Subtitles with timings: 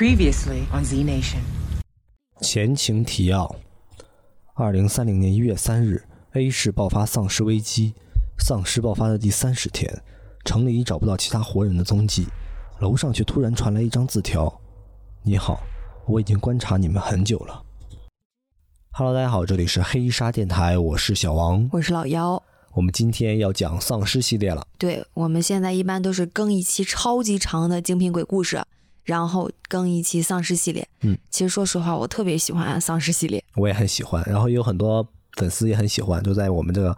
[0.00, 1.40] Previously on Z Nation，
[2.40, 3.54] 前情提要：
[4.54, 7.92] 二零三零年一月三日，A 市爆发丧尸危机。
[8.38, 10.02] 丧尸爆发的第三十天，
[10.46, 12.24] 城里已找不到其他活人的踪迹，
[12.78, 14.62] 楼上却突然传来一张字条
[15.22, 15.60] ：“你好，
[16.06, 17.62] 我已经观察你们很久了。”
[18.92, 22.42] Hello，大家好，这里是黑鲨电台，我是小王，我是老妖。
[22.72, 24.66] 我们今天要讲丧尸系列了。
[24.78, 28.62] 对，我们现在一般都是更一期超级长的精品鬼故事。
[29.10, 34.22] 然后更一期丧尸系列，嗯，其实说实话，我特别喜欢丧尸系列，我也很喜欢。
[34.24, 36.96] 然后有很多粉丝也很喜欢，就在我们这个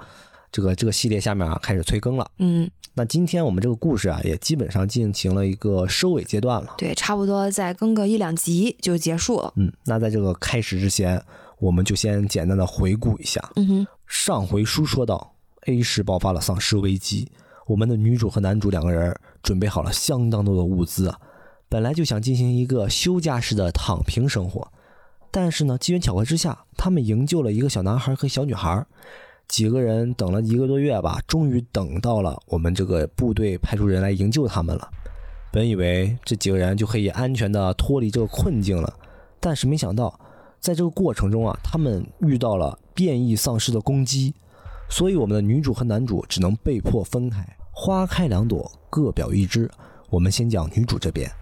[0.52, 2.30] 这个这个系列下面啊，开始催更了。
[2.36, 6.74] 嗯，那今天我们这个故事啊，也基本上进行了一个收尾阶段了。
[6.76, 9.50] 对，差不多再更个一两集就结束了。
[9.56, 11.18] 嗯，那在这个开始之前，
[11.60, 13.40] 我们就先简单的回顾一下。
[13.56, 15.34] 嗯哼，上回书说到
[15.64, 17.32] ，A 市爆发了丧尸危机，
[17.66, 21.18] 我们的女主和男主两个人准备好了相当多的物资啊。
[21.72, 24.70] 本来就想进行一个休假式的躺平生活，
[25.30, 28.84] 但是呢，机缘巧合之下，他们营救了一个小男孩和小女孩。
[29.48, 34.86] 几个人等了一个多月吧，终于等到了我们这个部队派出人来营救他们了。
[35.50, 38.92] 本以为这几个人就可以安全的脱离这个困境了，
[39.40, 40.20] 但是没想到，
[40.60, 44.34] 在这个过程中啊，他们遇到了变异丧尸的攻击，
[44.90, 47.42] 所以我们的女主和男主只能被迫分开。
[47.70, 49.70] 花开两朵，各表一枝。
[50.10, 51.32] 我们先讲女主这边。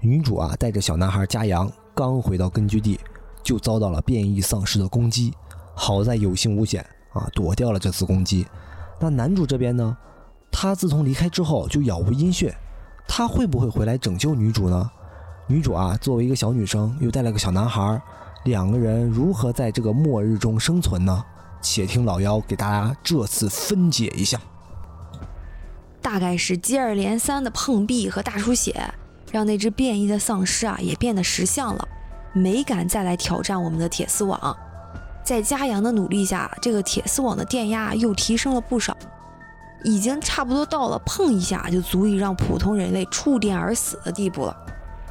[0.00, 3.00] 女主啊，带着小男孩嘉阳刚回到根据地，
[3.42, 5.32] 就遭到了变异丧尸的攻击。
[5.74, 8.46] 好在有惊无险啊，躲掉了这次攻击。
[9.00, 9.96] 那男主这边呢？
[10.50, 12.50] 他自从离开之后就杳无音讯，
[13.06, 14.90] 他会不会回来拯救女主呢？
[15.46, 18.00] 女主啊，作为一个小女生，又带了个小男孩，
[18.44, 21.24] 两个人如何在这个末日中生存呢？
[21.60, 24.40] 且听老妖给大家这次分解一下。
[26.00, 28.94] 大概是接二连三的碰壁和大出血。
[29.30, 31.88] 让那只变异的丧尸啊也变得识相了，
[32.32, 34.56] 没敢再来挑战我们的铁丝网。
[35.24, 38.96] 在嘉阳的努力下，这个铁丝网的电压又提升了不少，
[39.82, 44.56] 已经差不多到了碰一下就足以让普通人类触电而死的地步了。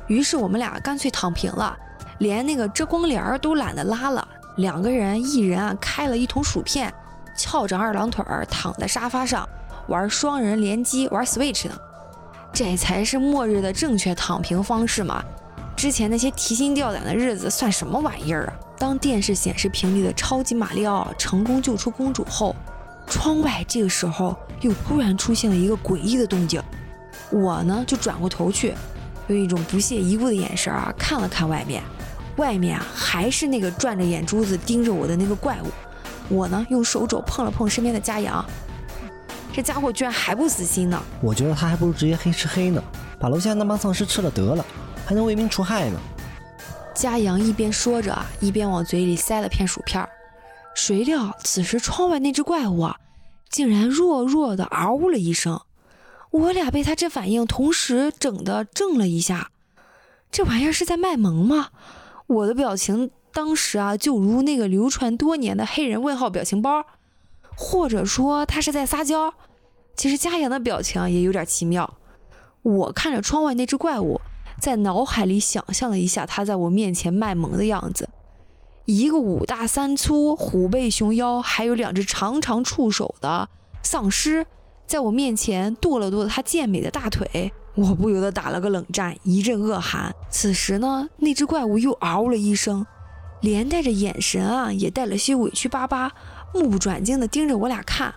[0.07, 1.77] 于是我们俩干脆躺平了，
[2.19, 4.25] 连那个遮光帘都懒得拉了。
[4.57, 6.93] 两个人一人啊开了一桶薯片，
[7.35, 9.47] 翘着二郎腿儿躺在沙发上
[9.89, 11.77] 玩双人联机，玩 Switch 呢。
[12.55, 15.21] 这才是末日的正确躺平方式嘛！
[15.75, 18.53] 之前那些提心吊胆的日子算什么玩意儿啊？
[18.79, 22.55] 当电视显示屏里的超级马里奥成功救出公主后，
[23.07, 26.63] 窗外这个时候又突然出现了一个诡异的动静。
[27.29, 28.73] 我呢就转过头去，
[29.27, 31.83] 用一种不屑一顾的眼神啊看了看外面，
[32.37, 35.67] 外面啊还是那个转着眼珠子盯着我的那个怪物。
[36.29, 38.45] 我呢用手肘碰了碰身边的嘉阳。
[39.55, 41.01] 这家伙居然还不死心呢！
[41.21, 42.83] 我觉得他还不如直接黑吃黑呢，
[43.17, 44.65] 把楼下那帮丧尸吃了得了，
[45.05, 45.97] 还能为民除害呢。
[46.93, 50.05] 嘉阳一边说着，一边往嘴里塞了片薯片。
[50.75, 52.97] 谁料此时窗外那只怪物啊，
[53.47, 55.61] 竟然弱弱的嗷呜了一声。
[56.31, 59.51] 我俩被他这反应同时整的怔了一下。
[60.29, 61.69] 这玩意儿是在卖萌吗？
[62.27, 66.85] 我的表情当时啊，就如那个流传多年的黑人问号表情包。
[67.55, 69.33] 或者说他是在撒娇，
[69.95, 71.95] 其实嘉阳的表情也有点奇妙。
[72.61, 74.19] 我看着窗外那只怪物，
[74.59, 78.09] 在脑海里想象了一下他在我面前卖萌的样子：
[78.85, 83.47] 一个五大三粗、虎背熊腰，还有两只长长触手的
[83.83, 84.45] 丧尸，
[84.87, 90.13] 在我面前剁了剁他健美的大腿，我不由得打了个冷战，一阵恶寒。
[90.29, 92.85] 此时呢，那只怪物又嗷了一声，
[93.41, 96.11] 连带着眼神啊，也带了些委屈巴巴。
[96.55, 98.13] 目不转睛地盯着我俩看，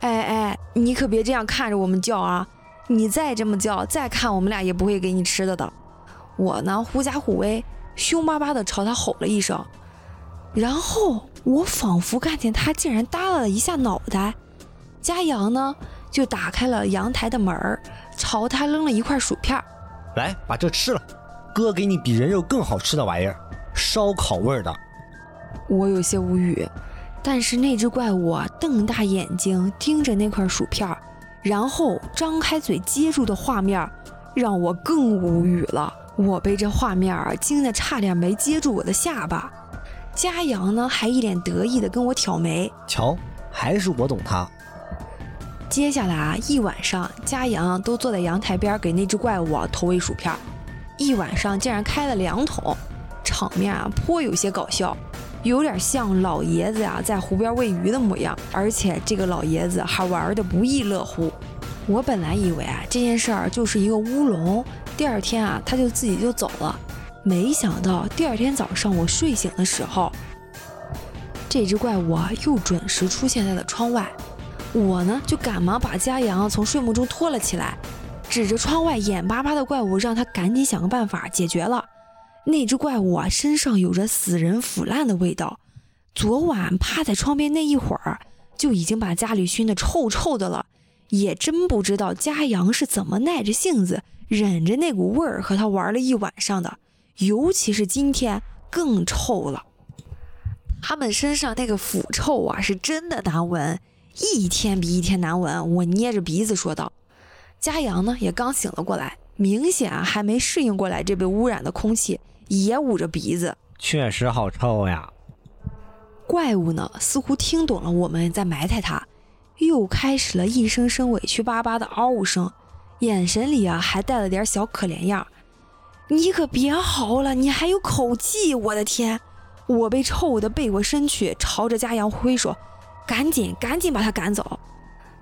[0.00, 2.46] 哎哎，你可别这样看着我们叫啊！
[2.88, 5.72] 你再这么叫，再看我们俩也不会给你吃的的。
[6.36, 7.64] 我呢，狐假虎威，
[7.94, 9.64] 凶巴巴地朝他吼了一声，
[10.52, 14.34] 然后我仿佛看见他竟然耷拉了一下脑袋。
[15.00, 15.74] 嘉阳呢，
[16.10, 17.80] 就打开了阳台的门儿，
[18.16, 19.62] 朝他扔了一块薯片，
[20.16, 21.02] 来，把这吃了，
[21.54, 23.36] 哥给你比人肉更好吃的玩意儿，
[23.74, 24.74] 烧烤味儿的。
[25.68, 26.68] 我有些无语。
[27.22, 30.88] 但是那只怪物，瞪大眼睛盯着那块薯片，
[31.40, 33.88] 然后张开嘴接住的画面，
[34.34, 35.92] 让我更无语了。
[36.16, 39.50] 我被这画面惊得差点没接住我的下巴。
[40.14, 43.16] 嘉阳呢，还一脸得意地跟我挑眉，瞧，
[43.50, 44.46] 还是我懂他。
[45.70, 50.34] 接下来啊，一晚上，嘉阳都坐在阳台边给那只怪物投喂薯片，
[50.98, 52.76] 一晚上竟然开了两桶，
[53.24, 54.94] 场面啊颇有些搞笑。
[55.42, 61.32] 有点像老爷子呀在湖边喂鱼的模样，而且这个老爷子还玩的不亦乐乎。
[61.86, 64.64] 我本来以为啊这件事儿就是一个乌龙，
[64.96, 66.78] 第二天啊，他就自己就走了。
[67.24, 70.12] 没想到第二天早上我睡醒的时候，
[71.48, 74.06] 这只怪物啊又准时出现在了窗外。
[74.72, 77.76] 我呢就赶忙把家阳从睡梦中拖了起来，
[78.28, 81.84] 指着窗外眼巴巴的怪物，让他赶紧想个办法解决了。
[82.44, 85.60] 那只怪物啊身上有着死人腐烂的味道，
[86.14, 88.20] 昨晚趴在窗边那一会儿
[88.56, 90.66] 就已经把家里熏得臭臭的了。
[91.10, 96.78] 也真不知道家阳是怎么耐着性子忍着那股味儿和他玩了一晚上的，
[97.18, 99.64] 尤其是今天更臭了。
[100.80, 103.78] 他们身上那个腐臭啊，是真的难闻，
[104.34, 105.74] 一天比一天难闻。
[105.74, 106.92] 我捏着鼻子说道。
[107.60, 112.18] 家阳呢也刚醒了过来，明显啊还没适应过来这被污染的空气，
[112.52, 113.56] 也捂着鼻子。
[113.78, 115.08] 确实好臭呀！
[116.26, 119.02] 怪物呢似乎听懂了我们在埋汰它。
[119.58, 122.50] 又开始了一声声委屈巴巴的嗷呜声，
[122.98, 125.26] 眼神里啊还带了点小可怜样。
[126.08, 128.54] 你可别嚎了，你还有口气！
[128.54, 129.20] 我的天！
[129.66, 132.54] 我被臭的背过身去，朝着家阳挥手
[133.06, 134.58] ：“赶紧，赶紧把他赶走！”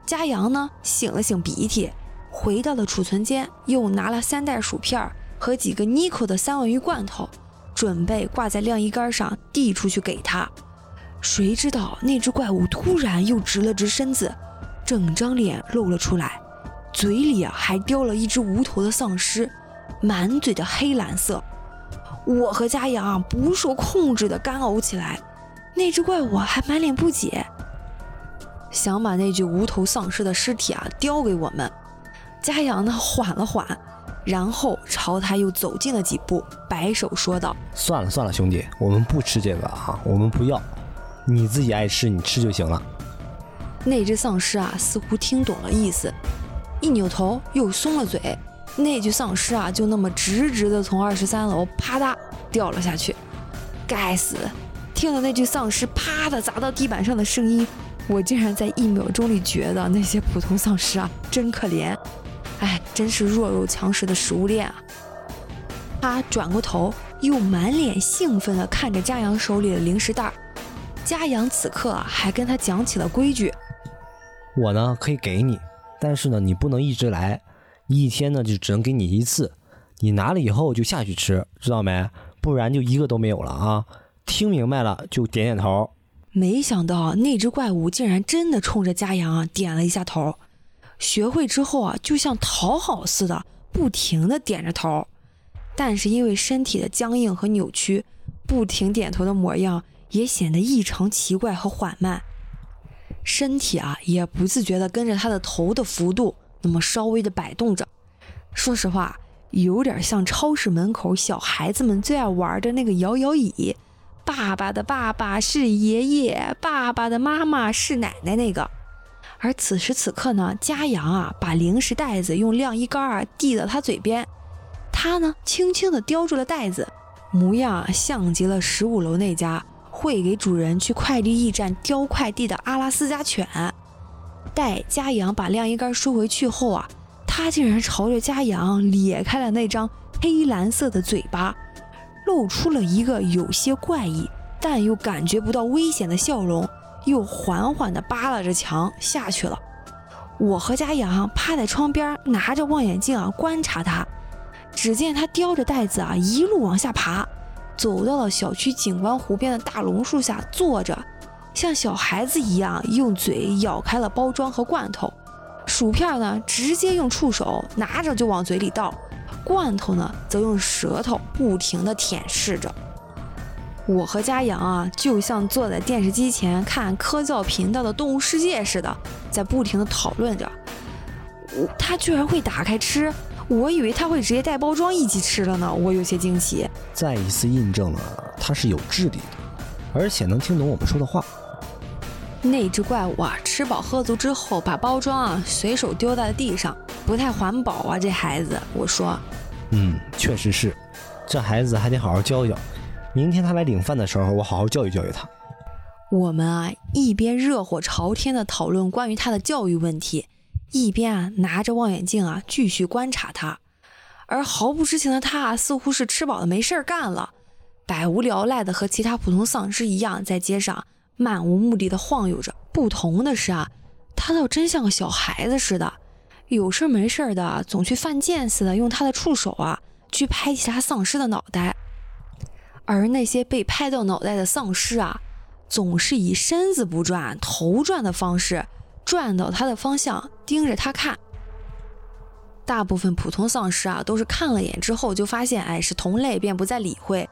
[0.07, 1.91] 家阳呢，擤了擤鼻涕，
[2.31, 5.09] 回到了储存间，又拿了三袋薯片
[5.41, 7.27] 和几个妮可的三文鱼罐头，
[7.75, 10.47] 准备挂在晾衣杆上递出去给他。
[11.23, 14.33] 谁知道那只怪物突然又直了直身子，
[14.85, 16.39] 整张脸露了出来，
[16.93, 19.51] 嘴里啊还叼了一只无头的丧尸，
[20.03, 21.43] 满嘴的黑蓝色。
[22.27, 25.19] 我和家阳不受控制的干呕起来。
[25.75, 27.47] 那只怪物还满脸不解，
[28.71, 31.71] 想把那具无头丧尸的尸体啊叼给我们。
[32.43, 33.67] 家阳呢缓了缓，
[34.25, 40.61] 然后朝他又走近了几步，摆手说道：“算了算了，兄弟，我们不吃这个啊，我们不要。”
[41.27, 42.81] 你自己爱吃，你吃就行了。
[43.85, 46.13] 那只丧尸啊，似乎听懂了意思，
[46.81, 48.21] 一扭头又松了嘴。
[48.77, 52.17] 那具丧尸啊，就那么直直的从二十三楼啪嗒
[52.51, 53.15] 掉了下去。
[53.87, 54.37] 该死！
[54.95, 57.67] 听了那具丧尸啪的砸到地板上的声音，
[58.07, 61.97] 我竟然在一秒钟里觉得那些普通丧尸啊，真可怜。
[63.01, 64.75] 哎，真是弱肉强食的食物链啊！
[66.03, 66.93] 他转过头，
[67.23, 70.31] 又满脸兴奋地看着佳阳手里的零食袋。
[71.03, 73.51] 嘉阳此刻还跟他讲起了规矩。
[74.55, 75.59] 我呢可以给你，
[75.99, 77.41] 但是呢你不能一直来，
[77.87, 79.51] 一天呢就只能给你一次。
[80.01, 82.11] 你拿了以后就下去吃，知道没？
[82.43, 83.87] 不然就一个都没有了啊！
[84.27, 85.89] 听明白了就点点头。
[86.33, 90.35] 没想到那只怪物竟然真的冲着嘉阳啊点了一下头。
[91.01, 95.09] 学会之后啊，就像讨好似的，不停的点着头。
[95.75, 98.05] 但是因为身体的僵硬和扭曲，
[98.47, 99.83] 不停点头的模样。
[100.11, 102.21] 也显得异常奇怪和缓慢，
[103.23, 107.87] 身体啊也不自觉的跟着他的头的幅度那么稍微的摆动着。
[108.53, 109.21] 说实话，
[109.53, 113.77] 有点像超市门口小孩子们最爱玩的那个摇摇椅，
[114.25, 118.69] 爸爸的爸爸是爷爷，爸爸的妈妈是奶奶那个。
[119.41, 124.27] 而此时此刻呢，佳阳啊把零食袋子用晾衣杆啊递到他嘴边，
[124.93, 126.87] 他呢轻轻地叼住了袋子，
[127.33, 129.65] 模样像极了十五楼那家。
[129.93, 133.47] 会给主人去快递驿站叼快递的阿拉斯加犬，
[134.55, 136.89] 待家阳把晾衣杆收回去后啊，
[137.27, 139.91] 他竟然朝着家阳咧开了那张
[140.23, 141.55] 黑蓝色的嘴巴，
[142.25, 144.27] 露出了一个有些怪异
[144.59, 146.67] 但又感觉不到危险的笑容，
[147.05, 149.59] 又缓缓地扒拉着墙下去了。
[150.39, 154.07] 我和家阳趴在窗边，拿着望远镜啊观察他，
[154.73, 157.27] 只见他叼着袋子啊一路往下爬。
[157.77, 160.99] 走到了小区景观湖边的大榕树下坐着，
[161.55, 165.11] 像小孩子一样用嘴咬开了包装和罐头，
[165.67, 168.95] 薯片呢直接用触手拿着就往嘴里倒，
[169.45, 172.71] 罐头呢则用舌头不停地舔舐着。
[173.91, 178.97] 我和家阳啊，就像坐在电视机前看科教频道的动物世界似的，
[179.33, 180.51] 在不停的讨论着。
[181.57, 183.13] 我他居然会打开吃。
[183.49, 186.71] 我以为他会直接带包装一起吃了呢，我有些惊奇。
[186.95, 188.01] 再一次印证了
[188.39, 189.23] 他是有智力的，
[189.93, 191.25] 而且能听懂我们说的话。
[192.41, 198.57] 那只怪物啊，吃饱喝足之后，把包装啊随手丢在了地上，不太环保啊，这孩子。
[198.73, 199.19] 我说，
[199.71, 200.73] 嗯，确实是，
[201.27, 202.57] 这孩子还得好好教教。
[203.13, 205.29] 明天他来领饭的时候，我好好教育教育他。
[206.13, 210.27] 我们啊，一边热火朝天的讨论关于他的教育问题。
[210.73, 213.59] 一边啊拿着望远镜啊继续观察他，
[214.27, 217.31] 而毫不知情的他啊似乎是吃饱了没事儿干了，
[217.87, 220.87] 百无聊赖的和其他普通丧尸一样在街上
[221.17, 222.55] 漫无目的的晃悠着。
[222.73, 223.69] 不同的是啊，
[224.15, 225.93] 他倒真像个小孩子似的，
[226.47, 229.81] 有事没事的总去犯贱似的用他的触手啊
[230.13, 231.75] 去拍其他丧尸的脑袋，
[232.85, 235.21] 而那些被拍到脑袋的丧尸啊，
[235.69, 238.67] 总是以身子不转头转的方式
[239.05, 241.19] 转到他的方向，盯着他看。
[242.65, 247.29] 大部分普通丧尸啊，都是看了眼之后就发现，哎，是同类，便不再理会。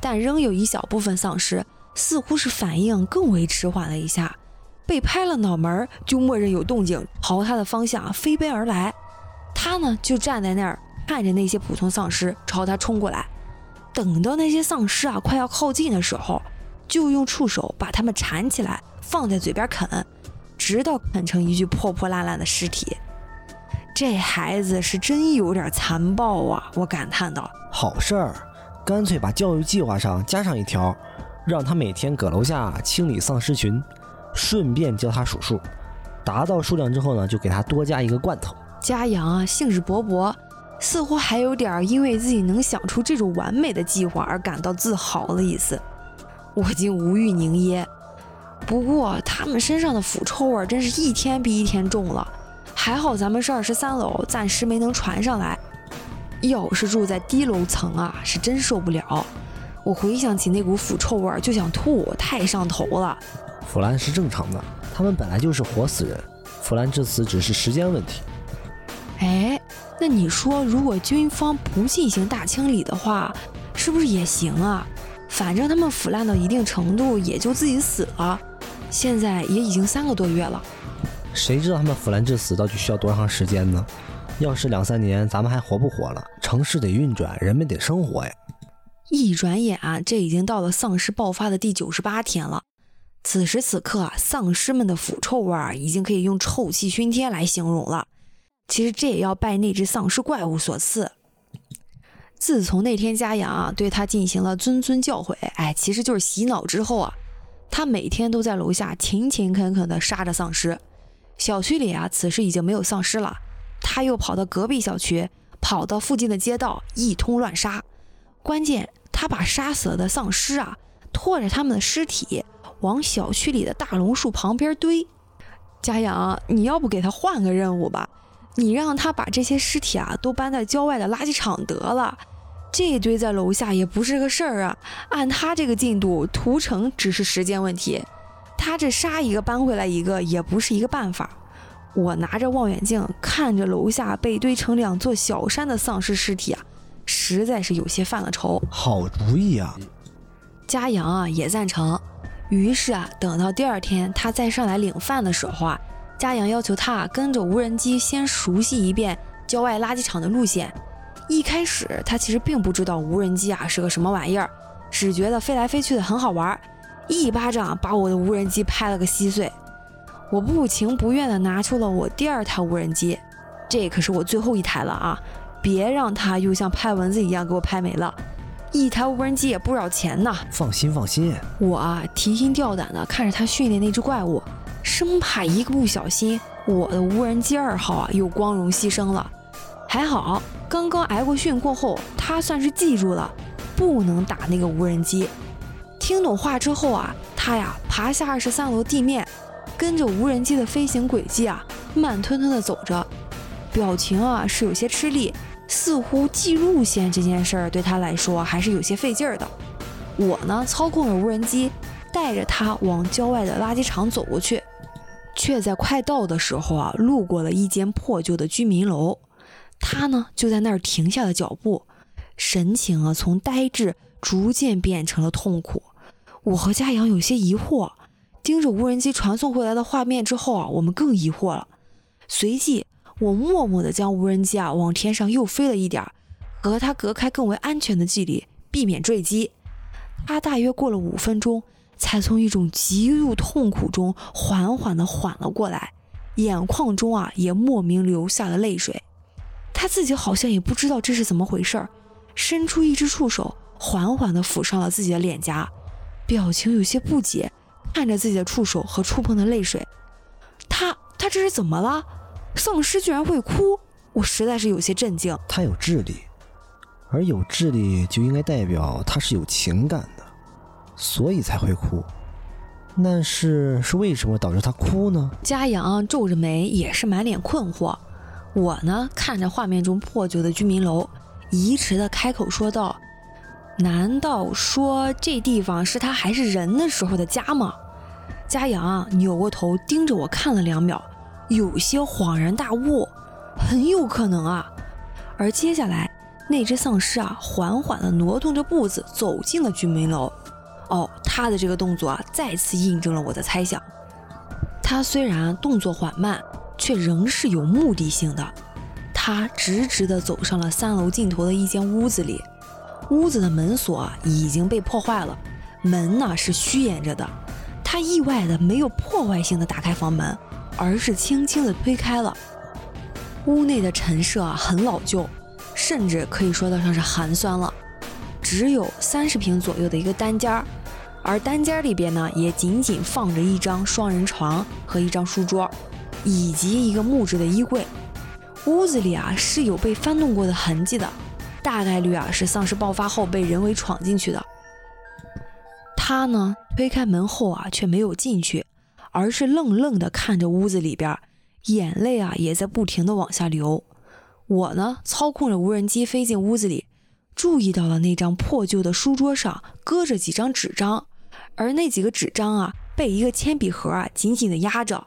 [0.00, 4.36] 但仍有一小部分丧尸，似乎是反应更为迟缓了一下，
[4.86, 8.94] 被拍了脑门就默认有动静，朝他的方向飞奔而来。
[9.54, 13.26] 他呢，就站在那儿看着那些普通丧尸朝他冲过来。
[13.96, 16.42] 等到那些丧尸啊快要靠近的时候，
[16.86, 19.88] 就用触手把它们缠起来，放在嘴边啃，
[20.58, 22.94] 直到啃成一具破破烂烂的尸体。
[23.94, 26.70] 这孩子是真有点残暴啊！
[26.74, 28.34] 我感叹道：“好事儿，
[28.84, 30.94] 干脆把教育计划上加上一条，
[31.46, 33.82] 让他每天搁楼下清理丧尸群，
[34.34, 35.58] 顺便教他数数。
[36.22, 40.30] 达到数量之后呢，就给他多加一个罐头。”嘉阳啊，兴致勃勃，
[40.78, 45.80] 似乎还有点因为自己能想出这种完美的计划而感到自豪的意思。
[46.54, 47.86] 我竟无语凝噎。
[48.66, 52.26] 不过他们身上的腐臭味真是一天比一天重了。
[52.74, 55.58] 还好咱们是二十三楼，暂时没能传上来。
[56.42, 59.24] 要是住在低楼层啊，是真受不了。
[59.82, 63.16] 我回想起那股腐臭味就想吐，太上头了。
[63.66, 64.62] 腐烂是正常的，
[64.94, 66.18] 他们本来就是活死人，
[66.62, 68.20] 腐烂致死只是时间问题。
[69.20, 69.60] 哎，
[69.98, 73.34] 那你说，如果军方不进行大清理的话，
[73.74, 74.86] 是不是也行啊？
[75.28, 78.38] 反正他们腐烂到一定程度，也就自己死了。
[78.90, 80.62] 现在也已经三个多月了。
[81.34, 83.84] 谁知道他们腐烂致死到底需要多长时间呢？
[84.38, 86.22] 要是两三年，咱们还活不活了？
[86.42, 88.32] 城市得运转，人们得生活呀。
[89.08, 92.62] 一转眼啊，这已经到了丧尸爆发的第九十八天了。
[93.24, 98.06] 此时此刻啊，丧尸们的腐臭味儿已经可以用臭气熏天来形容了。
[98.68, 101.12] 其实这也要拜那只丧尸怪物所赐。
[102.38, 107.12] 自从那天家养啊对他进行了谆谆教诲，哎，其实就是洗脑之后啊，
[107.70, 110.78] 他每天都在楼下勤勤恳恳地杀着丧尸。
[111.38, 113.36] 小区里啊，此时已经没有丧尸了。
[113.80, 115.30] 他又跑到隔壁小区，
[115.60, 117.82] 跑到附近的街道，一通乱杀。
[118.42, 120.76] 关键，他把杀死了的丧尸啊，
[121.12, 122.44] 拖着他们的尸体
[122.80, 125.06] 往小区里的大榕树旁边堆。
[125.80, 128.08] 家养，你要不给他换个任务吧？
[128.56, 132.18] 你让他把这些尸体啊，都搬到郊外的垃圾场得了。
[132.72, 134.76] 这堆在楼下也不是个事儿啊。
[135.10, 138.02] 按他这个进度，屠城只是时间问题。
[138.58, 141.30] 他这杀一个搬回来一个也不是一个办法。
[141.94, 146.60] 我拿着望远镜看着楼下被堆成两座小山的丧尸尸体啊，
[147.06, 148.62] 实在是有些犯了愁。
[148.70, 149.74] 好主意啊！
[150.66, 151.98] 嘉阳啊也赞成。
[152.50, 155.80] 于是啊，等到第二天他再上来领饭的时候啊，
[156.18, 160.72] 嘉阳要求他跟着无人机先熟悉一遍郊外垃圾场的路线。
[161.28, 164.48] 一开始他其实并不知道无人机啊是个什么玩意儿，
[164.90, 166.58] 只觉得飞来飞去的很好玩。
[167.08, 169.52] 一巴掌把我的无人机拍了个稀碎，
[170.30, 173.18] 我不情不愿地拿出了我第二台无人机，
[173.68, 175.20] 这可是我最后一台了啊！
[175.62, 178.14] 别让它又像拍蚊子一样给我拍没了。
[178.72, 180.32] 一台无人机也不少钱呢。
[180.50, 184.42] 放心放心，我啊提心吊胆地看着他训练那只怪物，
[184.86, 189.28] 生怕一个不小心，我的无人机二号啊又光荣牺牲了。
[189.88, 193.28] 还好，刚刚挨过训过后，他算是记住了，
[193.74, 195.28] 不能打那个无人机。
[195.98, 199.26] 听懂话之后啊，他呀爬下二十三楼地面，
[199.76, 203.04] 跟着无人机的飞行轨迹啊，慢吞吞地走着，
[203.72, 205.34] 表情啊是有些吃力，
[205.66, 209.46] 似乎记路线这件事儿对他来说还是有些费劲儿的。
[210.16, 211.72] 我呢操控着无人机，
[212.12, 214.62] 带着他往郊外的垃圾场走过去，
[215.36, 219.18] 却在快到的时候啊，路过了一间破旧的居民楼，
[219.78, 221.82] 他呢就在那儿停下了脚步，
[222.36, 225.82] 神情啊从呆滞逐渐变成了痛苦。
[226.42, 227.92] 我和嘉阳有些疑惑，
[228.42, 231.68] 盯着无人机传送回来的画面之后啊，我们更疑惑了。
[232.26, 232.86] 随即，
[233.20, 236.04] 我默默地将无人机啊往天上又飞了一点，
[236.62, 239.50] 和它隔开更为安全的距离，避免坠机。
[240.26, 241.62] 他大约过了五分钟，
[241.96, 245.92] 才从一种极度痛苦中缓缓地缓了过来，
[246.36, 249.02] 眼眶中啊也莫名流下了泪水。
[249.72, 251.88] 他自己好像也不知道这是怎么回事儿，
[252.34, 255.68] 伸出一只触手，缓缓地抚上了自己的脸颊。
[256.26, 257.52] 表情有些不解，
[257.94, 259.86] 看着自己的触手和触碰的泪水，
[260.68, 262.02] 他他这是怎么了？
[262.54, 263.78] 丧尸居然会哭，
[264.14, 265.38] 我实在是有些震惊。
[265.46, 266.16] 他有智力，
[267.10, 270.15] 而有智力就应该代表他是有情感的，
[270.96, 272.02] 所以才会哭。
[273.04, 275.30] 但是是为什么导致他哭呢？
[275.42, 277.94] 嘉阳皱着眉，也是满脸困惑。
[278.54, 281.06] 我呢，看着画面中破旧的居民楼，
[281.50, 282.96] 疑迟的开口说道
[283.76, 287.74] ：“难道说这地方是他还是人的时候的家吗？”
[288.48, 291.02] 嘉阳扭过头盯着我看了两秒，
[291.48, 293.06] 有些恍然大悟，
[293.58, 294.72] 很有可能啊。
[295.36, 296.10] 而接下来，
[296.48, 300.32] 那只丧尸啊，缓缓地挪动着步子走进了居民楼。
[300.88, 303.82] 哦，他的这个动作啊，再次印证了我的猜想。
[304.82, 306.40] 他虽然动作缓慢，
[306.78, 308.46] 却仍是有目的性的。
[309.12, 312.40] 他直直地走上了三楼尽头的一间屋子里，
[313.10, 315.36] 屋子的门锁已经被破坏了，
[315.82, 317.28] 门呢是虚掩着的。
[317.82, 320.36] 他意外的没有破坏性的打开房门，
[320.76, 322.32] 而是轻轻的推开了。
[323.46, 325.28] 屋内的陈设很老旧，
[325.74, 327.72] 甚至可以说得上是寒酸了。
[328.48, 330.64] 只有三十平左右的一个单间儿，
[331.20, 335.68] 而单间里边呢，也仅仅放着一张双人床和一张书桌，
[336.24, 337.84] 以及一个木质的衣柜。
[338.66, 341.10] 屋子里啊是有被翻动过的痕迹的，
[341.60, 344.40] 大概率啊是丧尸爆发后被人为闯进去的。
[345.96, 348.64] 他呢推开门后啊却没有进去，
[349.10, 351.18] 而是愣愣地看着屋子里边，
[351.64, 353.82] 眼泪啊也在不停地往下流。
[354.46, 356.84] 我呢操控着无人机飞进屋子里。
[357.36, 361.06] 注意到了那张破旧的书桌上搁着几张纸张，
[361.54, 365.06] 而那几个纸张啊被一个铅笔盒啊紧紧的压着。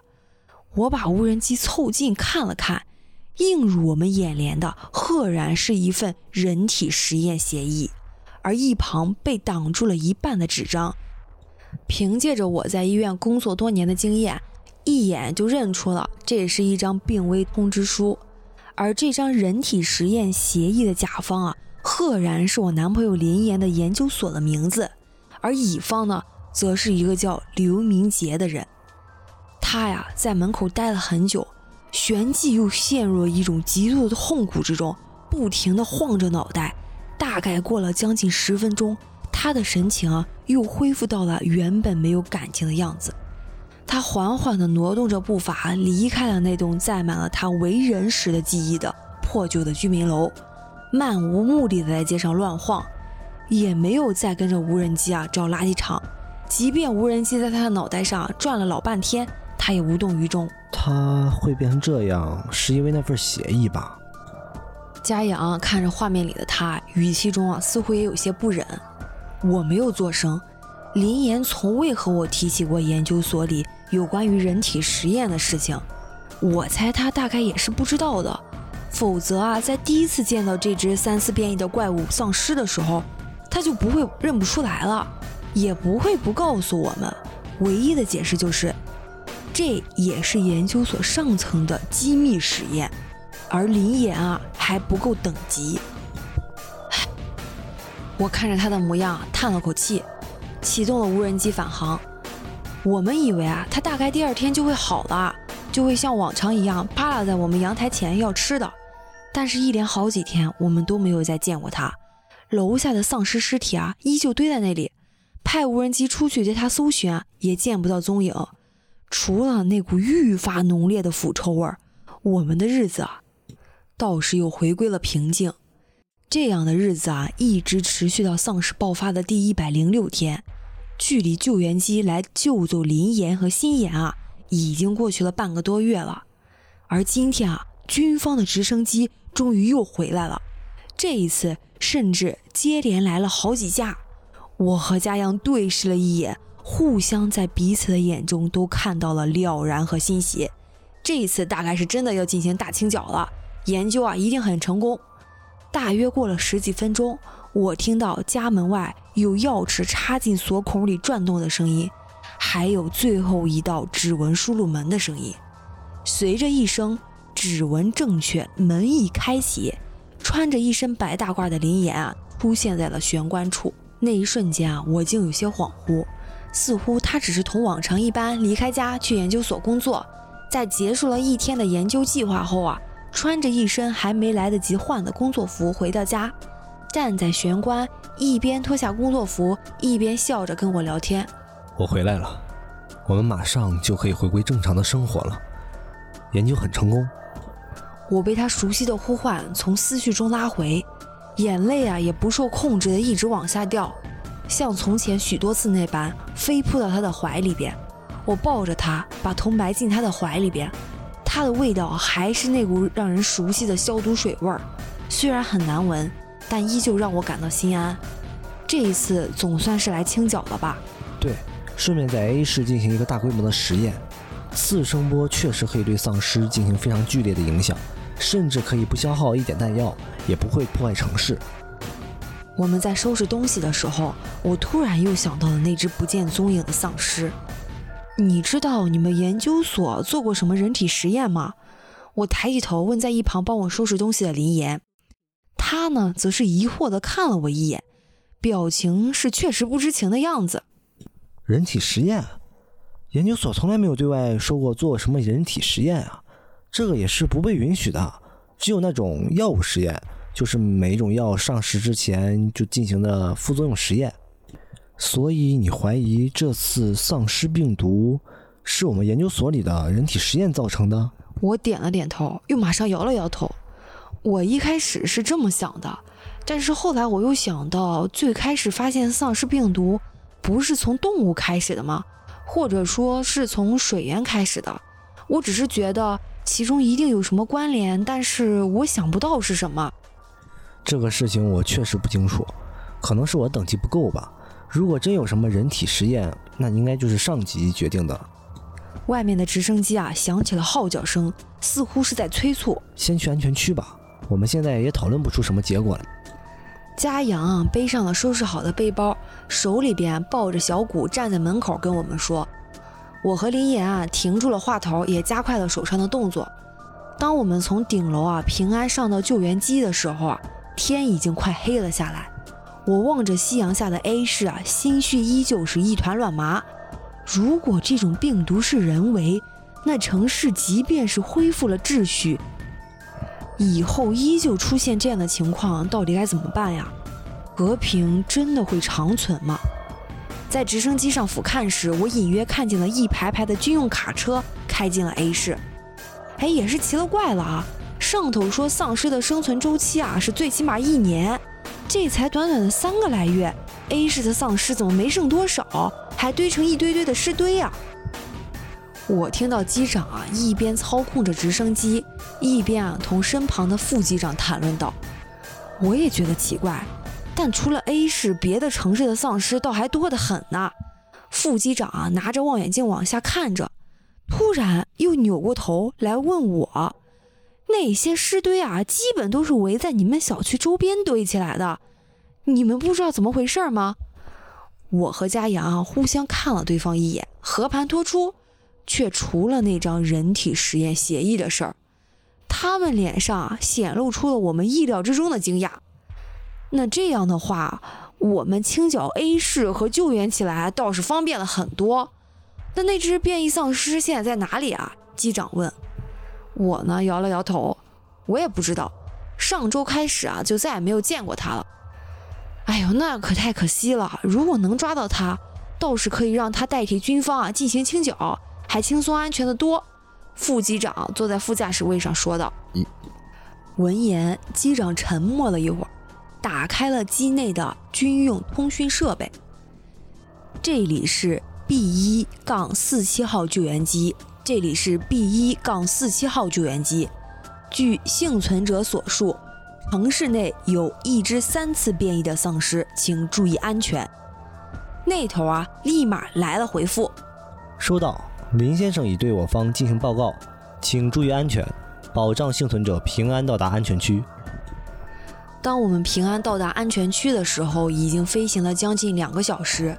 [0.76, 2.84] 我把无人机凑近看了看，
[3.38, 7.90] 映入我们眼帘的赫然是一份人体实验协议，
[8.44, 10.96] 而一旁被挡住了一半的纸张，
[11.88, 14.40] 凭借着我在医院工作多年的经验，
[14.84, 18.20] 一眼就认出了这也是一张病危通知书，
[18.76, 21.56] 而这张人体实验协议的甲方啊。
[21.82, 24.90] 赫然是我男朋友林岩的研究所的名字，
[25.42, 26.22] 而乙方呢，
[26.54, 28.66] 则是一个叫刘明杰的人。
[29.62, 31.48] 他呀，在门口待了很久，
[31.92, 34.96] 旋即又陷入了一种极度的痛苦之中，
[35.30, 36.76] 不停地晃着脑袋。
[37.18, 38.98] 大概过了将近十分钟，
[39.32, 43.14] 他的神情啊，又恢复到了原本没有感情的样子。
[43.86, 50.32] 他缓缓地挪动着步伐，离开了那栋载满了他为人时的记忆的破旧的居民楼。
[50.92, 52.84] 漫无目的的在街上乱晃，
[53.48, 56.02] 也没有再跟着无人机啊找垃圾场。
[56.48, 60.50] 即便无人机在他的脑袋上转了老半天，他也无动于衷。
[60.72, 63.98] 他会变成这样，是因为那份协议吧？
[65.04, 68.66] 嘉阳看着画面里的他，语气中啊似乎也有些不忍。
[69.44, 70.40] 我没有作声。
[70.96, 75.80] 林岩从未和我提起过研究所里有关于人体实验的事情，
[76.40, 78.40] 我猜他大概也是不知道的。
[78.90, 83.02] 否则啊，在第一次见到这只三次变异的怪物丧尸的时候，
[83.50, 85.08] 他就不会认不出来了，
[85.54, 87.14] 也不会不告诉我们。
[87.60, 88.74] 唯一的解释就是，
[89.54, 92.90] 这也是研究所上层的机密实验，
[93.50, 95.80] 而林岩啊还不够等级。
[98.18, 100.04] 我看着他的模样，叹了口气，
[100.62, 102.00] 启动了无人机返航。
[102.84, 105.34] 我们以为啊，他大概第二天就会好了，
[105.72, 108.74] 就会像往常一样扒拉在我们阳台前要吃的。
[109.34, 111.94] 但是，一连好几天，我们都没有再见过他。
[112.50, 114.92] 楼下的丧尸尸体啊，依旧堆在那里。
[115.44, 118.34] 派无人机出去对他搜寻啊，也见不到踪影。
[119.10, 121.80] 除了那股愈发浓烈的腐臭味儿，
[122.22, 123.22] 我们的日子啊，
[123.98, 125.54] 倒是又回归了平静。
[126.30, 130.44] 这样的日子啊，一直持续到丧尸爆发的第一百零六天，
[130.98, 134.16] 距离救援机来救走林岩和心妍啊，
[134.50, 136.24] 已经过去了半个多月了。
[136.88, 139.10] 而今天啊，军方的直升机。
[139.34, 140.42] 终于又回来了，
[140.98, 143.98] 这一次甚至接连来了好几架。
[144.58, 150.52] 我和嘉阳对视了一眼，互相在彼此的眼中都看到了了然和欣喜。
[151.02, 153.30] 这一次大概是真的要进行大清剿了，
[153.66, 155.00] 研究啊一定很成功。
[155.72, 157.18] 大约过了十几分钟，
[157.54, 161.90] 我听到家门外有钥匙插进锁孔里转动的声音，
[162.38, 165.34] 还有最后一道指纹输入门的声音，
[166.04, 167.00] 随着一声。
[167.40, 169.74] 指纹正确，门一开启，
[170.22, 173.74] 穿着一身白大褂的林岩啊出现在了玄关处。
[173.98, 176.06] 那一瞬间啊，我竟有些恍惚，
[176.52, 180.06] 似乎他只是同往常一般离开家去研究所工作，
[180.52, 182.78] 在结束了一天的研究计划后啊，
[183.10, 186.30] 穿着一身还没来得及换的工作服回到家，
[186.92, 191.26] 站在玄关，一边脱下工作服，一边笑着跟我聊天。
[191.78, 192.38] 我回来了，
[193.08, 195.42] 我们马上就可以回归正常的生活了，
[196.34, 197.08] 研究很成功。
[198.10, 200.84] 我被他熟悉的呼唤从思绪中拉回，
[201.38, 203.94] 眼泪啊也不受控制的一直往下掉，
[204.48, 207.74] 像从前许多次那般飞扑到他的怀里边。
[208.26, 210.70] 我抱着他，把头埋进他的怀里边。
[211.24, 214.60] 它的味道还是那股让人熟悉的消毒水味儿，
[215.08, 216.10] 虽然很难闻，
[216.50, 217.96] 但依旧让我感到心安。
[218.68, 220.78] 这一次总算是来清剿了吧？
[221.20, 221.34] 对，
[221.78, 223.94] 顺便在 A 市进行一个大规模的实验。
[224.52, 227.78] 次声波确实可以对丧尸进行非常剧烈的影响，
[228.20, 229.96] 甚至可以不消耗一点弹药，
[230.28, 231.40] 也不会破坏城市。
[232.58, 237.32] 我们在收拾东西的时候，我突然又想到了那只不见踪影的丧尸。
[238.18, 241.54] 你知道你们研究所做过什么人体实验吗？
[242.16, 244.82] 我抬起头问在一旁帮我收拾东西的林岩，
[245.56, 247.82] 他呢则是疑惑地看了我一眼，
[248.42, 250.64] 表情是确实不知情的样子。
[251.46, 252.26] 人体实验？
[253.12, 256.22] 研究所从来没有对外说过做什么人体实验啊，
[256.72, 258.14] 这个也是不被允许的。
[258.58, 260.02] 只有那种药物实验，
[260.34, 264.14] 就是每一种药上市之前就进行的副作用实验。
[264.98, 268.20] 所以你怀疑这次丧尸病毒
[268.64, 271.10] 是我们研究所里的人体实验造成的？
[271.40, 273.50] 我点了点头，又马上摇了摇头。
[274.22, 275.98] 我一开始是这么想的，
[276.46, 279.98] 但是后来我又想到，最开始发现丧尸病毒
[280.42, 282.04] 不是从动物开始的吗？
[282.46, 284.82] 或者说是从水源开始的，
[285.30, 289.92] 我只是觉得其中一定有什么关联，但是我想不到是什么。
[290.84, 292.46] 这个事情我确实不清楚，
[293.02, 294.32] 可能是我等级不够吧。
[294.68, 298.20] 如果真有什么人体实验，那应该就是上级决定的。
[299.08, 302.80] 外面的直升机啊，响起了号角声，似乎是在催促。
[302.96, 303.96] 先去安全区吧，
[304.28, 306.06] 我们现在也讨论不出什么结果来。
[306.98, 312.48] 嘉阳背上了收拾好的背包，手里边抱着小谷，站在门口跟我们说
[313.22, 316.50] ：“我和林岩啊，停住了话头，也加快了手上的动作。
[317.18, 320.40] 当我们从顶楼啊平安上到救援机的时候啊，
[320.76, 322.30] 天已经快黑了下来。
[322.86, 326.64] 我望着夕阳下的 A 市啊，心绪依旧是一团乱麻。
[327.26, 329.44] 如果这种病毒是人为，
[329.84, 332.40] 那城市即便是恢复了秩序。”
[333.60, 336.88] 以后依旧出现这样的情况，到底该怎么办呀？
[337.54, 339.60] 和平真的会长存吗？
[340.50, 345.56] 在直升机上俯瞰时，我隐约看见了一排排的军用卡车开进了 A 市。
[346.40, 347.64] 哎，也是奇了怪了啊！
[348.00, 351.40] 上头说丧尸的生存周期啊是最起码一年，
[351.88, 353.54] 这才短短的三个来月
[353.90, 357.72] ，A 市的丧尸怎么没剩多少，还堆成一堆堆的尸堆呀？
[359.06, 362.04] 我听到机长啊一边操控着直升机，
[362.40, 364.94] 一边啊同身旁的副机长谈论道
[365.82, 366.84] ：“我也觉得奇怪，
[367.40, 370.70] 但除了 A 市，别的城市的丧尸倒还多得很呢。”
[371.32, 373.72] 副机长啊拿着望远镜往下看着，
[374.28, 376.98] 突然又扭过头来问我
[377.70, 381.80] ：“那些尸堆啊，基本都是围在你们小区周边堆起来的，
[382.44, 383.96] 你们不知道怎么回事吗？”
[384.92, 388.36] 我和嘉阳啊互相看了对方一眼，和盘托出。
[388.86, 391.76] 却除了那张人体实验协议的事儿，
[392.50, 395.70] 他们脸上显露出了我们意料之中的惊讶。
[396.72, 397.82] 那这样的话，
[398.18, 402.12] 我们清剿 A 市和救援起来倒是方便了很多。
[402.76, 404.94] 那那只变异丧尸现在在哪里啊？
[405.16, 405.72] 机长问。
[406.54, 407.78] 我呢摇了摇头，
[408.26, 408.92] 我也不知道。
[409.38, 411.66] 上周开始啊，就再也没有见过他了。
[412.66, 414.20] 哎呦，那可太可惜了。
[414.22, 415.38] 如果能抓到他，
[415.80, 418.40] 倒是可以让他代替军方啊进行清剿。
[418.68, 419.84] 还轻松安全的多，
[420.36, 422.54] 副机长坐在副驾驶位上说道。
[423.78, 425.90] 闻言，机长沉默了一会儿，
[426.42, 429.30] 打开了机内的军用通讯设备。
[430.62, 437.10] 这里是 B 一杠四七号救援机，这里是 B 一杠四七号救援机。
[437.70, 439.36] 据幸存者所述，
[439.92, 444.10] 城市内有一只三次变异的丧尸，请注意安全。
[445.06, 447.12] 那头啊，立马来了回复，
[447.78, 448.20] 收到。
[448.54, 450.34] 林先生已对我方进行报告，
[450.82, 451.64] 请注意安全，
[452.14, 454.24] 保障幸存者平安到达安全区。
[455.62, 459.98] 当我们平安到达安全区的时候，已经飞行了将近两个小时。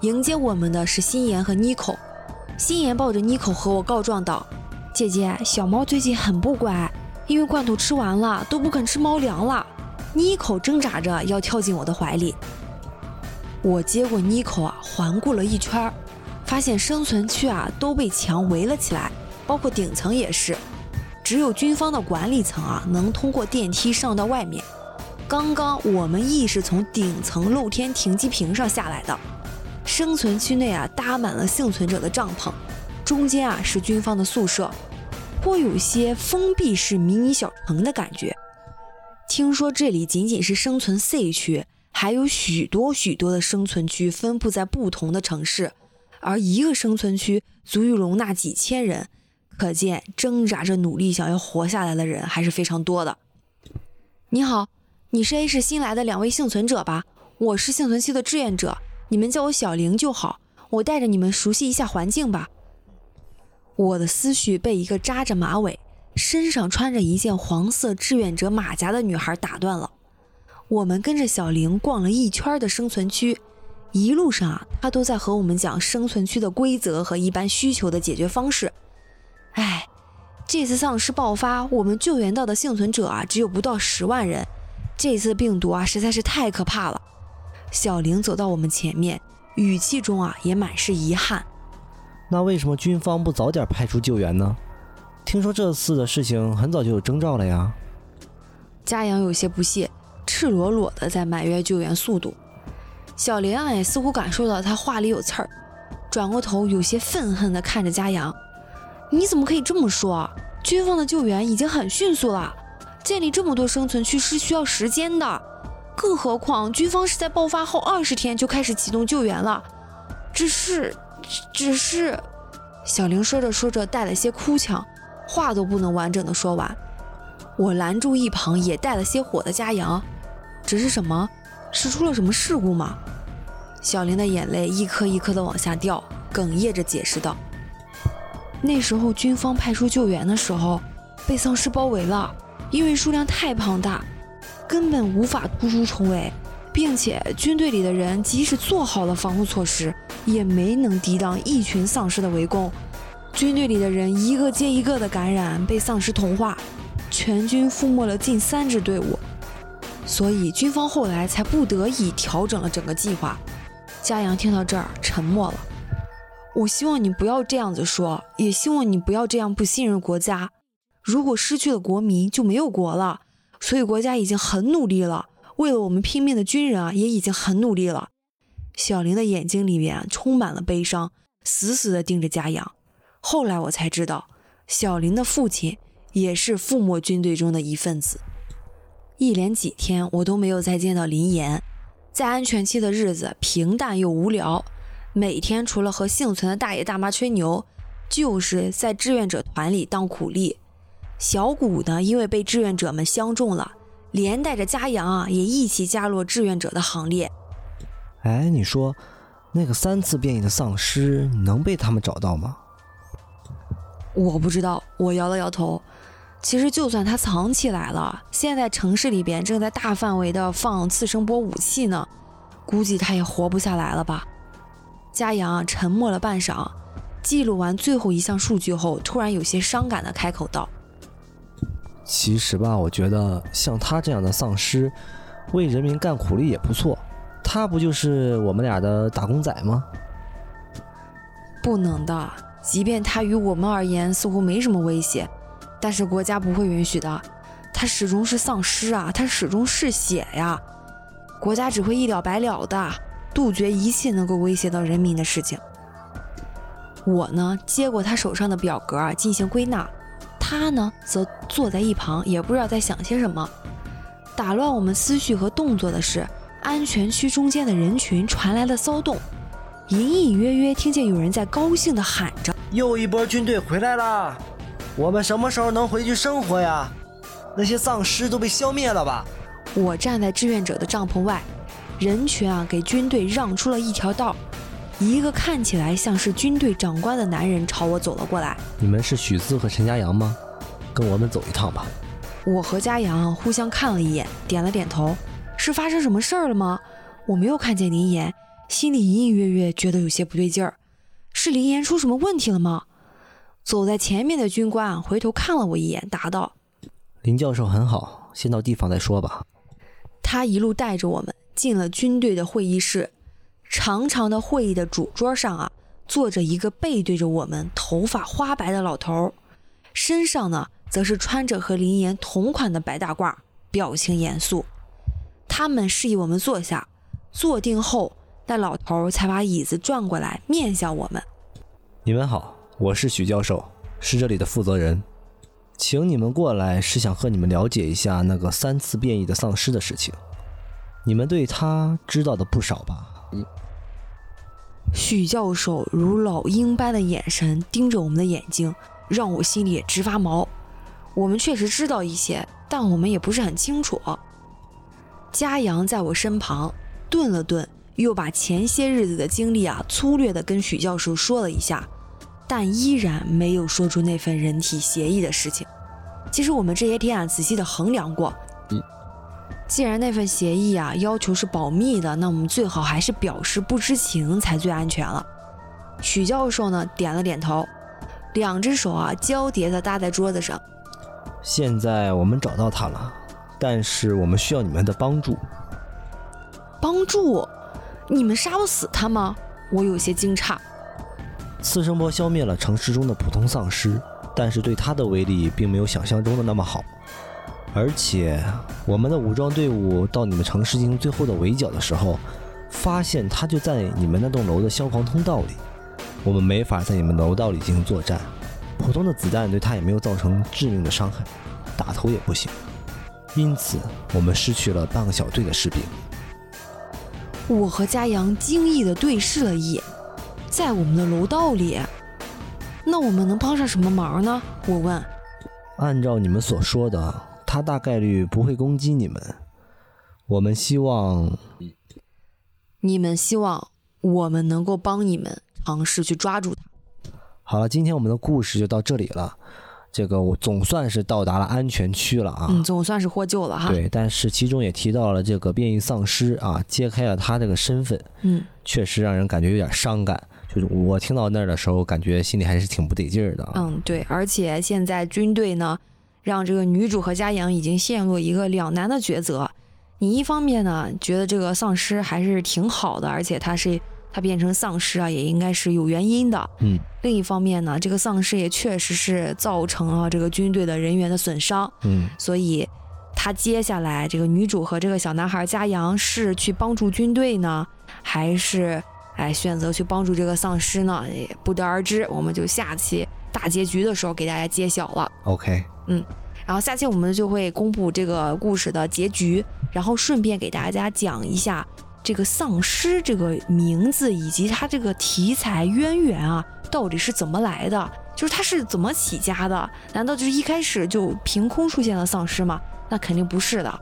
[0.00, 1.96] 迎接我们的是心妍和妮蔻。
[2.58, 4.44] 心妍抱着妮蔻和我告状道
[4.92, 6.90] ：“姐姐，小猫最近很不乖，
[7.28, 9.64] 因为罐头吃完了都不肯吃猫粮了。”
[10.12, 12.34] 妮蔻挣扎着要跳进我的怀里。
[13.62, 15.92] 我接过妮蔻啊，环顾了一圈。
[16.44, 19.12] 发现生存区啊都被墙围了起来，
[19.46, 20.56] 包括顶层也是，
[21.22, 24.64] 只有军方的管理层啊能通过电梯上到外面。
[25.30, 29.16] 刚刚我们亦是从顶层露天停机坪上下来的。
[29.84, 32.52] 生存区内啊搭满了幸存者的帐篷，
[33.04, 34.68] 中间啊是军方的宿舍，
[35.40, 38.34] 颇有些封闭式迷你小城的感觉。
[39.28, 45.70] 听说这里仅仅是生存 C 区，还有许多许多的生存区分布在不同的城市。
[46.18, 49.06] 而一个生存区足以容纳几千人，
[49.56, 53.16] 可见挣扎着努力想要活下来的人还是非常多的。
[54.30, 54.68] 你好，
[55.12, 57.02] 你是 A 市新来的两位幸存者吧？
[57.36, 60.38] 我是幸存期的志愿者，你们叫我小玲就好。
[60.68, 62.48] 我带着你们熟悉一下环境吧。
[63.74, 65.80] 我的思绪被一个扎着马尾、
[66.14, 69.90] 身上穿着一件黄色志愿者马甲的女孩打断了。
[70.68, 73.36] 我们跟着小玲逛了一圈的生存区，
[73.90, 78.72] 一路上啊，她都在和我们讲生存区的规则和一般需求的解决方式。
[79.54, 79.88] 哎，
[80.46, 84.46] 这次丧尸爆发，我们救援到的幸存者啊，只有不到十万人。
[85.00, 87.00] 这次病毒啊，实在是太可怕了。
[87.72, 89.18] 小玲走到我们前面，
[89.54, 91.42] 语气中啊也满是遗憾。
[92.28, 94.54] 那为什么军方不早点派出救援呢？
[95.24, 97.72] 听说这次的事情很早就有征兆了呀。
[98.84, 99.90] 嘉阳有些不屑，
[100.26, 102.34] 赤裸裸的在埋怨救援速度。
[103.16, 105.48] 小玲啊也似乎感受到他话里有刺儿，
[106.10, 108.30] 转过头有些愤恨的看着嘉阳
[109.10, 110.28] ：“你怎么可以这么说？
[110.62, 112.54] 军方的救援已经很迅速了，
[113.02, 115.42] 建立这么多生存区是需要时间的。”
[115.96, 119.62] 更何况，军方是在爆发后二十天就开始启动救援了。
[120.32, 120.96] 只是，
[121.52, 122.18] 只是，
[122.84, 124.82] 小玲说着说着带了些哭腔，
[125.28, 126.74] 话都不能完整的说完。
[127.58, 130.02] 我拦住一旁也带了些火的嘉阳
[130.64, 131.28] ：“只是什么？
[131.70, 132.96] 是出了什么事故吗？”
[133.82, 137.36] 小玲的眼泪一颗一颗的往下掉，哽咽着解释道
[138.62, 140.80] ：“那时候军方派出救援的时候，
[141.26, 142.34] 被丧尸包围了，
[142.70, 144.04] 因为数量太庞大。”
[144.68, 146.32] 根本无法突出重围，
[146.72, 149.92] 并且军队里的人即使做好了防护措施，
[150.24, 152.70] 也没能抵挡一群丧尸的围攻。
[153.32, 156.56] 军队里的人一个接一个的感染，被丧尸同化，
[157.10, 159.18] 全军覆没了近三支队伍。
[160.06, 163.36] 所以军方后来才不得已调整了整个计划。
[164.02, 165.54] 嘉阳听到这儿沉默了。
[166.54, 170.50] 我希望你不要这样子说，也希望你不要这样不信任国家。
[171.10, 173.22] 如果失去了国民，就没有国了。
[173.58, 178.10] 所以国家已经很努力了，为了我们拼命的军人啊，也已经很努力了。
[178.76, 181.12] 小玲的眼睛里面充满了悲伤，
[181.44, 182.72] 死死地盯着家阳。
[183.20, 184.28] 后来我才知道，
[184.66, 185.76] 小玲的父亲
[186.12, 188.20] 也是覆没军队中的一份子。
[189.18, 191.62] 一连几天，我都没有再见到林岩。
[192.12, 194.64] 在安全期的日子平淡又无聊，
[195.12, 197.66] 每天除了和幸存的大爷大妈吹牛，
[198.08, 200.56] 就是在志愿者团里当苦力。
[201.20, 203.72] 小谷呢，因为被志愿者们相中了，
[204.10, 207.30] 连带着嘉阳啊，也一起加入志愿者的行列。
[208.22, 208.96] 哎，你说，
[209.52, 212.56] 那个三次变异的丧尸能被他们找到吗？
[214.14, 215.82] 我不知道，我摇了摇头。
[216.40, 222.08] 其实，就算他藏起来了，现在城市里边正在大范围的放次声波武器呢，
[222.64, 224.26] 估计他也活不下来了吧。
[225.12, 226.66] 嘉阳沉默了半晌，
[227.22, 230.66] 记录完最后一项数据后，突然有些伤感的开口道。
[232.10, 234.90] 其实吧，我觉得像他这样的丧尸，
[235.52, 236.98] 为人民干苦力也不错。
[237.40, 239.84] 他不就是我们俩的打工仔吗？
[241.62, 242.28] 不能的，
[242.60, 245.28] 即便他于我们而言似乎没什么威胁，
[245.80, 247.22] 但是国家不会允许的。
[247.72, 250.60] 他始终是丧尸啊，他始终是血呀。
[251.40, 252.90] 国家只会一了百了的，
[253.32, 255.56] 杜绝一切能够威胁到人民的事情。
[257.06, 259.88] 我呢，接过他手上的表格进行归纳。
[260.50, 263.48] 他呢，则坐在一旁，也不知道在想些什么。
[264.34, 266.26] 打乱我们思绪和动作的是，
[266.64, 269.16] 安全区中间的人群传来了骚动，
[269.90, 274.36] 隐隐约约听见有人在高兴地喊着：“又一波军队回来了！
[274.96, 276.90] 我们什么时候能回去生活呀？
[277.56, 279.24] 那些丧尸都被消灭了吧？”
[279.74, 281.40] 我站在志愿者的帐篷外，
[282.00, 284.34] 人群啊，给军队让出了一条道。
[285.00, 288.54] 一个看起来像是军队长官的男人朝我走了过来。
[288.78, 290.36] 你们是许四和陈家阳吗？
[290.92, 291.86] 跟我们走一趟吧。
[292.44, 295.16] 我和家阳互相看了一眼，点了点头。
[295.56, 296.78] 是发生什么事儿了吗？
[297.26, 298.34] 我没有看见林岩，
[298.68, 300.74] 心里隐隐约约觉得有些不对劲儿。
[301.32, 302.82] 是林岩出什么问题了吗？
[303.64, 306.52] 走在前面的军官回头看了我一眼，答道
[307.22, 309.46] ：“林教授很好，先到地方再说吧。”
[310.22, 313.10] 他一路带着我们进了军队的会议室。
[313.70, 315.70] 长长的会议的主桌上啊，
[316.08, 319.32] 坐着一个背对着我们、头发花白的老头，
[319.94, 323.32] 身上呢则是穿着和林岩同款的白大褂，
[323.70, 324.64] 表情严肃。
[325.46, 326.88] 他们示意我们坐下，
[327.30, 331.22] 坐定后，那老头才把椅子转过来，面向我们
[332.02, 333.64] ：“你们好，我是许教授，
[334.00, 335.00] 是这里的负责人，
[335.76, 340.12] 请你们过来是想和你们了解一下那个三次变异的丧尸的事情。
[341.06, 343.06] 你们对他知道的不少吧？”
[344.92, 348.74] 许教授如老鹰般的眼神盯着我们的眼睛，
[349.08, 350.48] 让我心里直发毛。
[351.14, 354.00] 我们确实知道一些，但我们也不是很清楚。
[355.32, 356.72] 嘉阳在我身旁
[357.08, 361.88] 顿了顿，又把前些日子的经历啊粗略地跟许教授说了一下，
[362.48, 365.66] 但依然没有说出那份人体协议的事情。
[366.32, 368.34] 其实我们这些天啊仔细的衡量过，
[369.70, 375.24] 既然那份协议啊要求是保密的，那我们最好还是表示不知情才最安全了。
[376.02, 377.64] 许教授呢点了点头，
[378.34, 380.60] 两只手啊交叠的搭在桌子上。
[381.40, 383.12] 现在我们找到他了，
[383.60, 385.38] 但是我们需要你们的帮助。
[386.80, 387.48] 帮助？
[388.08, 389.36] 你们杀不死他吗？
[389.70, 390.56] 我有些惊诧。
[391.62, 394.02] 次声波消灭了城市中的普通丧尸，
[394.34, 396.82] 但是对他的威力并没有想象中的那么好。
[397.72, 398.42] 而且
[398.84, 402.18] 我们的武装队伍到你们城市进行最后的围剿的时候，
[402.68, 405.54] 发现他就在你们那栋楼的消防通道里。
[406.24, 408.20] 我们没法在你们楼道里进行作战，
[408.76, 411.24] 普通的子弹对他也没有造成致命的伤害，
[411.76, 412.50] 打头也不行。
[413.34, 413.78] 因此，
[414.12, 415.80] 我们失去了半个小队的士兵。
[417.46, 419.82] 我和嘉阳惊异的对视了一眼，
[420.48, 421.78] 在我们的楼道里，
[422.84, 424.42] 那我们能帮上什么忙呢？
[424.66, 425.02] 我问。
[425.78, 429.20] 按照你们所说的，他大概率不会攻击你们。
[430.28, 431.36] 我们希望，
[432.78, 436.62] 你们希望我们能够帮你们尝试去抓住他。
[437.42, 439.36] 好了，今天我们的故事就到这里了。
[439.90, 442.46] 这个我总算是到达了安全区了啊！
[442.50, 443.68] 嗯，总算是获救了哈。
[443.68, 448.00] 对，但是其中也提到了这个变异丧尸啊，揭开了他这个身份。
[448.22, 450.22] 嗯，确实让人感觉有点伤感。
[450.48, 453.52] 就是我听到那儿的时候，感觉心里还是挺不得劲儿的。
[453.56, 455.76] 嗯，对，而且现在军队呢，
[456.22, 459.50] 让这个女主和嘉阳已经陷入一个两难的抉择。
[459.98, 463.80] 你一方面呢，觉得这个丧尸还是挺好的，而且他是
[464.12, 466.50] 他变成丧尸啊，也应该是有原因的。
[466.60, 466.78] 嗯。
[467.02, 471.70] 另一方面呢，这个丧尸也确实是造成了这个军队的人员的损伤。
[471.82, 472.08] 嗯。
[472.18, 472.68] 所以，
[473.14, 477.66] 他接下来这个女主和这个小男孩嘉阳是去帮助军队呢，
[478.02, 478.82] 还是？
[479.16, 482.06] 哎，选择去帮助这个丧尸呢，也不得而知。
[482.08, 485.10] 我们就下期大结局的时候给大家揭晓了。
[485.24, 486.04] OK，嗯，
[486.46, 491.66] 然后下期我们就会公布这个故事的结局，然后顺便给大家讲一下
[492.02, 497.92] 这个丧尸这个名字以及它这个题材渊源啊，到底是怎么来的？
[498.16, 499.70] 就是它是怎么起家的？
[499.94, 502.60] 难道就是一开始就凭空出现了丧尸吗？
[502.88, 503.80] 那肯定不是的。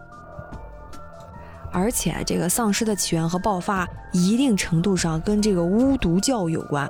[1.71, 6.89] 而且这个丧尸的起源和爆发，一定程度上跟这个巫毒教有关。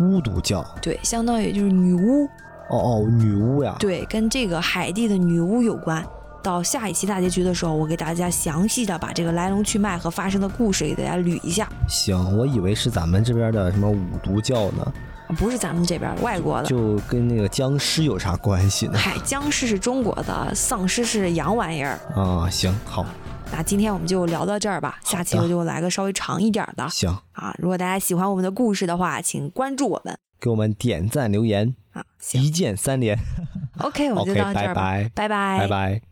[0.00, 2.24] 巫毒教，对，相当于就是女巫。
[2.70, 3.76] 哦哦，女巫呀。
[3.78, 6.04] 对，跟这个海地的女巫有关。
[6.42, 11.68] 到下一期大结局的时候，我给大家详细的把这个来龙去脉和发生的故事给大家捋一下。
[11.88, 14.92] 行，我以为是咱们这边的什么五毒教呢？
[15.38, 16.66] 不是咱们这边，外国的。
[16.66, 18.98] 就跟那个僵尸有啥关系呢？
[18.98, 21.98] 嗨，僵尸是中国的，丧尸是洋玩意儿。
[22.14, 23.06] 啊，行，好。
[23.52, 26.88] 那今天我们就聊到这儿吧，下期我就来个稍微长一点的。
[26.88, 27.14] 行。
[27.32, 31.74] 啊，如果大家喜欢我们的故事的话，请关注我们，给我们点赞留言。
[31.92, 33.18] 啊，一键三连。
[33.78, 36.11] OK，我们就到这儿吧，拜拜，拜拜。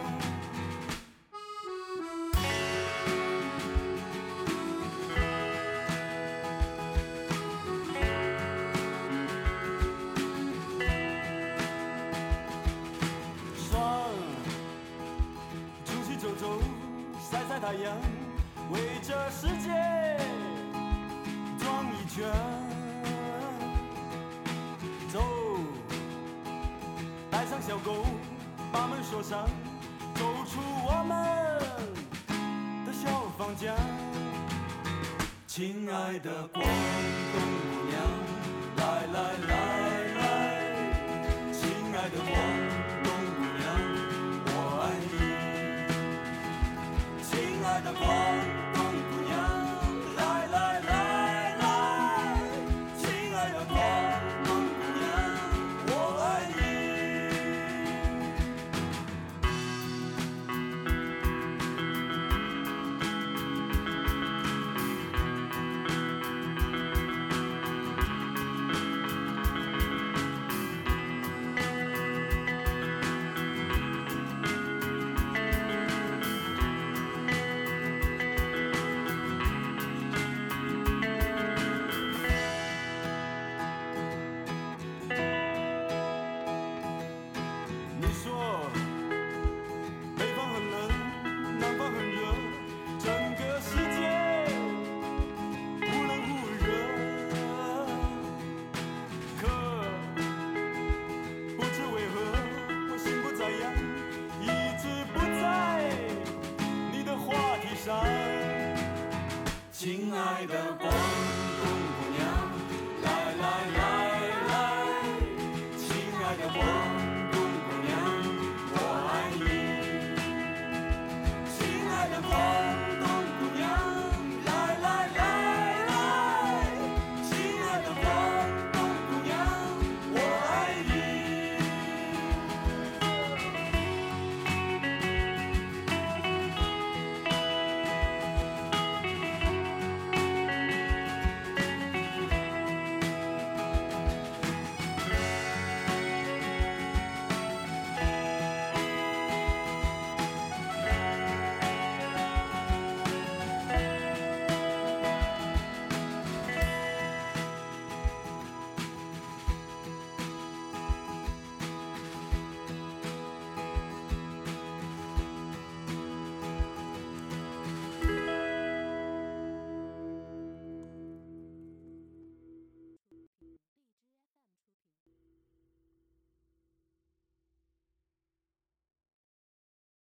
[27.71, 28.03] 小狗
[28.69, 29.47] 把门锁上，
[30.15, 31.15] 走出我们
[32.85, 33.73] 的小房间。
[35.47, 37.50] 亲爱的广东。
[109.81, 111.10] 亲爱的。